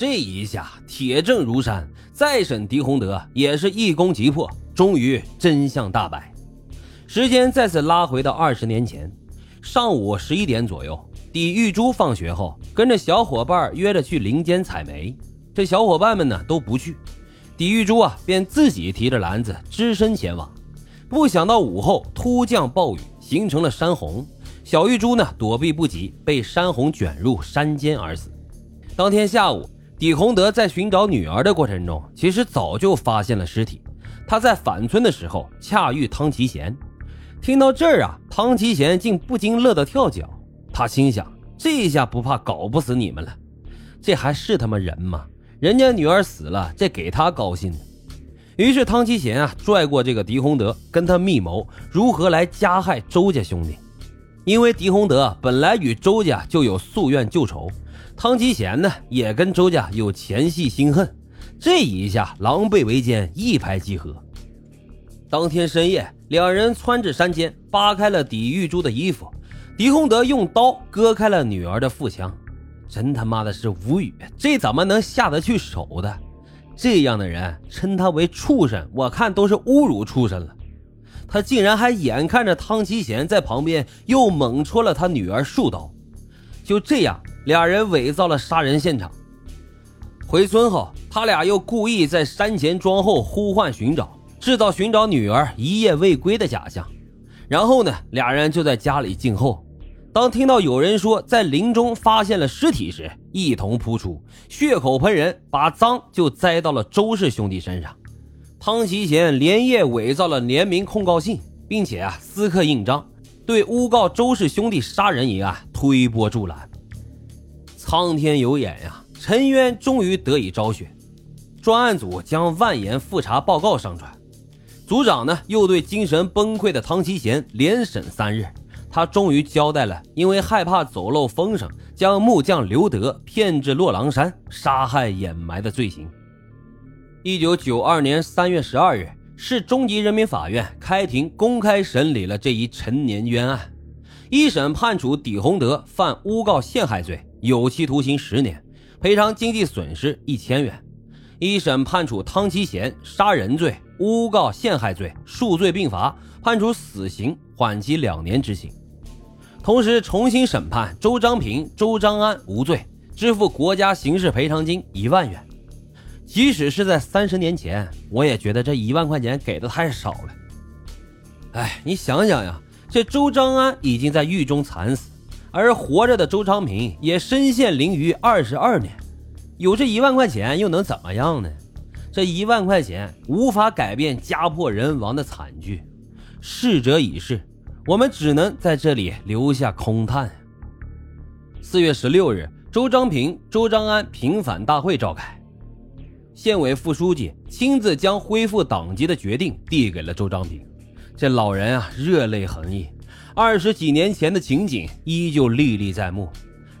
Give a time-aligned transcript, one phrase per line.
[0.00, 6.32] 这一下铁证如山，再审狄洪德也是一攻即破，终于真相大白。
[7.08, 9.12] 时间再次拉回到二十年前，
[9.60, 10.96] 上午十一点左右，
[11.32, 15.16] 狄玉珠放学后跟着小伙伴约着去林间采煤，
[15.52, 16.96] 这小伙伴们呢都不去，
[17.56, 20.48] 狄玉珠啊便自己提着篮子只身前往。
[21.08, 24.24] 不想到午后突降暴雨，形成了山洪。
[24.62, 28.30] 小玉珠呢，躲避不及，被山洪卷入山间而死。
[28.94, 29.68] 当天下午，
[29.98, 33.82] 狄洪德在寻找女儿的过程中，其实早就发现了尸体。
[34.28, 36.76] 他在返村的时候恰遇汤其贤，
[37.42, 40.30] 听到这儿啊，汤其贤竟不禁乐得跳脚。
[40.72, 41.26] 他心想：
[41.58, 43.34] 这下不怕搞不死你们了？
[44.00, 45.26] 这还是他妈人吗？
[45.58, 47.78] 人家女儿死了，这给他高兴的。
[48.54, 53.76] 于是汤其贤啊，拽过这个狄洪德，跟他密谋如何来加害周家兄弟。
[54.44, 57.68] 因为狄洪德本来与周家就有宿怨旧仇，
[58.20, 61.08] 汤吉贤呢也跟周家有前戏心恨，
[61.56, 64.12] 这一下狼狈为奸，一拍即合。
[65.30, 69.32] 当天深夜，两人窜至山间，扒开了狄玉珠的衣服，
[69.76, 72.36] 狄洪德用刀割开了女儿的腹腔，
[72.88, 76.18] 真他妈的是无语，这怎么能下得去手的？
[76.74, 80.52] 这样的人称他为畜生，我看都是侮辱畜生了。
[81.28, 85.88] 他竟然还眼看着汤其贤在旁边又猛戳了他女儿数刀，
[86.68, 89.10] 就这样，俩人伪造了杀人现场。
[90.26, 96.86] 回村后，他俩又故意在山前庄后呼唤寻找，制造寻找女儿一夜未归的假象。
[97.48, 99.64] 然后呢，俩人就在家里静候。
[100.12, 107.96] 当听到有人说在林中发现了尸体时，一同扑出，血口喷人，把脏就栽到了周氏兄弟身上。
[108.60, 113.08] 汤其贤连夜伪造了联名控告信，并且啊私刻印章，
[113.48, 116.68] 对诬告周氏兄弟杀人一案推波助澜。
[117.78, 120.94] 苍天有眼呀，陈渊终于得以昭雪。
[121.62, 124.12] 专案组将万言复查报告上传，
[124.86, 128.44] 组长呢又对精神崩溃的汤其贤连审三日，
[128.90, 136.06] 他终于交代了因为害怕走漏风声，将木匠刘德骗至洛郎山杀害掩埋的罪行。
[137.22, 139.08] 一九九二年三月十二日，
[139.40, 143.72] 市中级人民法院开庭公开审理了这一陈年冤案。
[144.30, 148.60] 一审判处李洪德犯诬告陷害罪，有期徒刑十年，
[149.00, 150.72] 赔偿经济损失一千元；
[151.38, 158.72] 一审判处汤其贤杀人罪、诬告陷害罪，数罪并罚，判处死刑，缓期两年执行。
[159.62, 162.84] 同时，重新审判周章平、周章安无罪，
[163.14, 165.47] 支付国家刑事赔偿金一万元。
[166.28, 170.34] 即使是在三十年前，我也觉得这一万块钱给的太少了。
[171.52, 175.08] 哎，你想想呀，这周章安已经在狱中惨死，
[175.50, 178.94] 而活着的周昌平也身陷囹圄二十二年，
[179.56, 181.48] 有这一万块钱又能怎么样呢？
[182.12, 185.82] 这一万块钱无法改变家破人亡的惨剧，
[186.42, 187.40] 逝者已逝，
[187.86, 190.30] 我们只能在这里留下空叹。
[191.62, 195.37] 四月十六日，周章平、周章安平反大会召开。
[196.38, 200.64] 县委副书记亲自将恢复党籍的决定递给了周章平，
[201.16, 202.86] 这老人啊热泪横溢，
[203.34, 206.28] 二十几年前的情景依旧历历在目。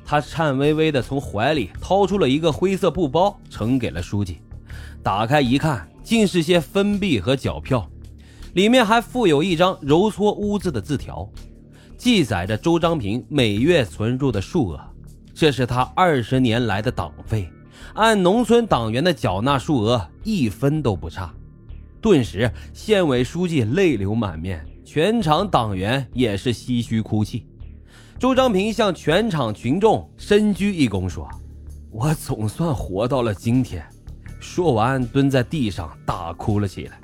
[0.04, 4.38] 他颤巍巍地从怀里掏出了一个灰色布包，呈给了书记。
[5.02, 7.84] 打开一看，竟是些分币和缴票，
[8.54, 11.28] 里面还附有一张揉搓污渍的字条，
[11.96, 14.80] 记载着周章平每月存入的数额，
[15.34, 17.50] 这是他二十年来的党费。
[17.98, 21.34] 按农村党员的缴纳数额，一分都不差。
[22.00, 27.44] 顿时，县委书记泪流满面，全场党员也是唏嘘哭泣。
[28.16, 31.28] 周章平向全场群众深鞠一躬，说
[31.90, 33.84] ：“我总算活到了今天。”
[34.38, 37.00] 说完，蹲在地上大哭了起来。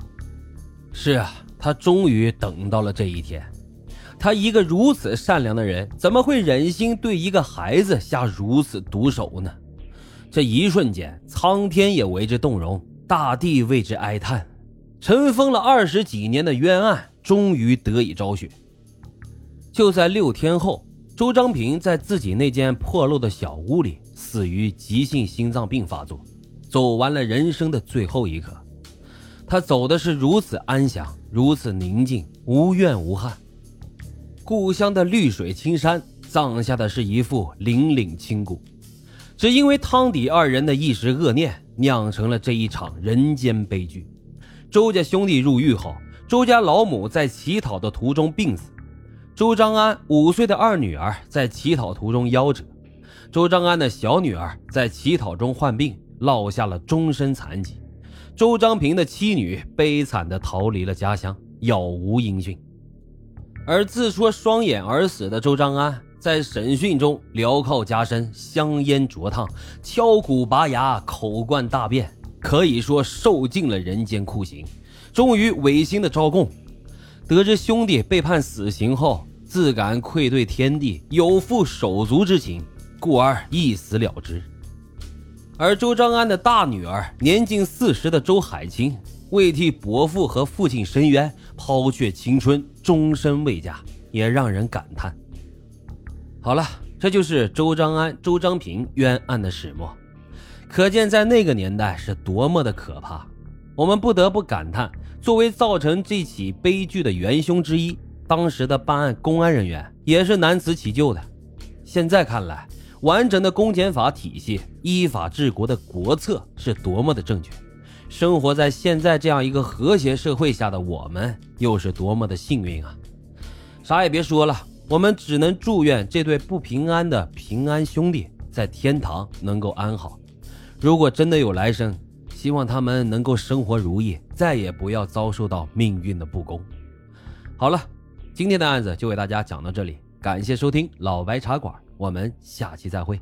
[0.93, 1.29] 是啊，
[1.59, 3.45] 他终于等到了这一天。
[4.17, 9.51] 他一个如此善良的人，怎么会忍心对一个孩子下如此毒手呢？
[10.35, 14.45] 这一瞬间，苍天也为之动容，大地为之哀叹。
[14.99, 18.49] 尘封了二十几年的冤案，终于得以昭雪。
[19.71, 26.19] 就在六天后，周章平在自己那间破漏的小屋里死于急性心脏病发作，
[26.67, 28.51] 走完了人生的最后一刻。
[29.47, 33.31] 他走的是如此安详，如此宁静，无怨无憾。
[34.43, 38.61] 故乡的绿水青山，葬下的是一副凛凛清骨。
[39.37, 44.07] 只因为汤底二人的一时恶念，酿成了这一场人间悲剧。
[44.71, 45.93] 周家兄弟入狱后，
[46.27, 48.71] 周家老母在乞讨的途中病死，
[49.35, 52.63] 周章安五岁的二女儿在乞讨途中夭折，
[53.29, 57.81] 周章安的小女儿在乞讨中患病，落下了终身残疾。
[58.37, 62.57] 周章平的妻女悲惨地逃离了家乡，杳无音讯。
[63.67, 69.47] 而自戳双眼而死的周章安，在审讯中镣铐加身，香烟灼烫，
[69.83, 74.65] 敲骨拔牙，口灌大便，可以说受尽了人间酷刑。
[75.13, 76.49] 终于违心的招供，
[77.27, 82.59] 得知兄弟被判死刑后，自感愧对天地，有负手足之情，
[82.99, 84.41] 故而一死了之。
[85.57, 88.97] 而周章安的大女儿，年近四十的周海清。
[89.29, 93.79] 为替伯父和父亲伸冤，抛却青春，终身未嫁，
[94.09, 95.15] 也让人感叹。
[96.45, 96.63] 好了，
[96.99, 99.91] 这就是周章安、周章平冤案的始末，
[100.69, 103.25] 可见在那个年代是多么的可怕。
[103.75, 107.97] 我们不得不感叹，作为造成这起悲剧的元凶之一，
[108.27, 111.21] 当时的办案公安人员也是难辞其咎的。
[111.83, 112.67] 现在看来，
[113.01, 117.51] 完整的公检法体系、依法治国的国策是多么的正确。
[118.07, 122.95] 生活在现在这样一个和谐社会下的我们，又是多么的幸运啊！
[123.81, 124.55] 啥也别说了，
[124.87, 130.19] 我们只能祝愿这对不平安的平安兄弟在天堂能够安好。
[130.79, 131.97] 如果真的有来生，
[132.29, 136.61] 希望他们能够生活如意，再也不要遭受到命运的不公。
[137.57, 137.81] 好了，
[138.31, 143.19] 今天的案子就为大家讲到这里，感谢收听老白茶馆，我们下期再会。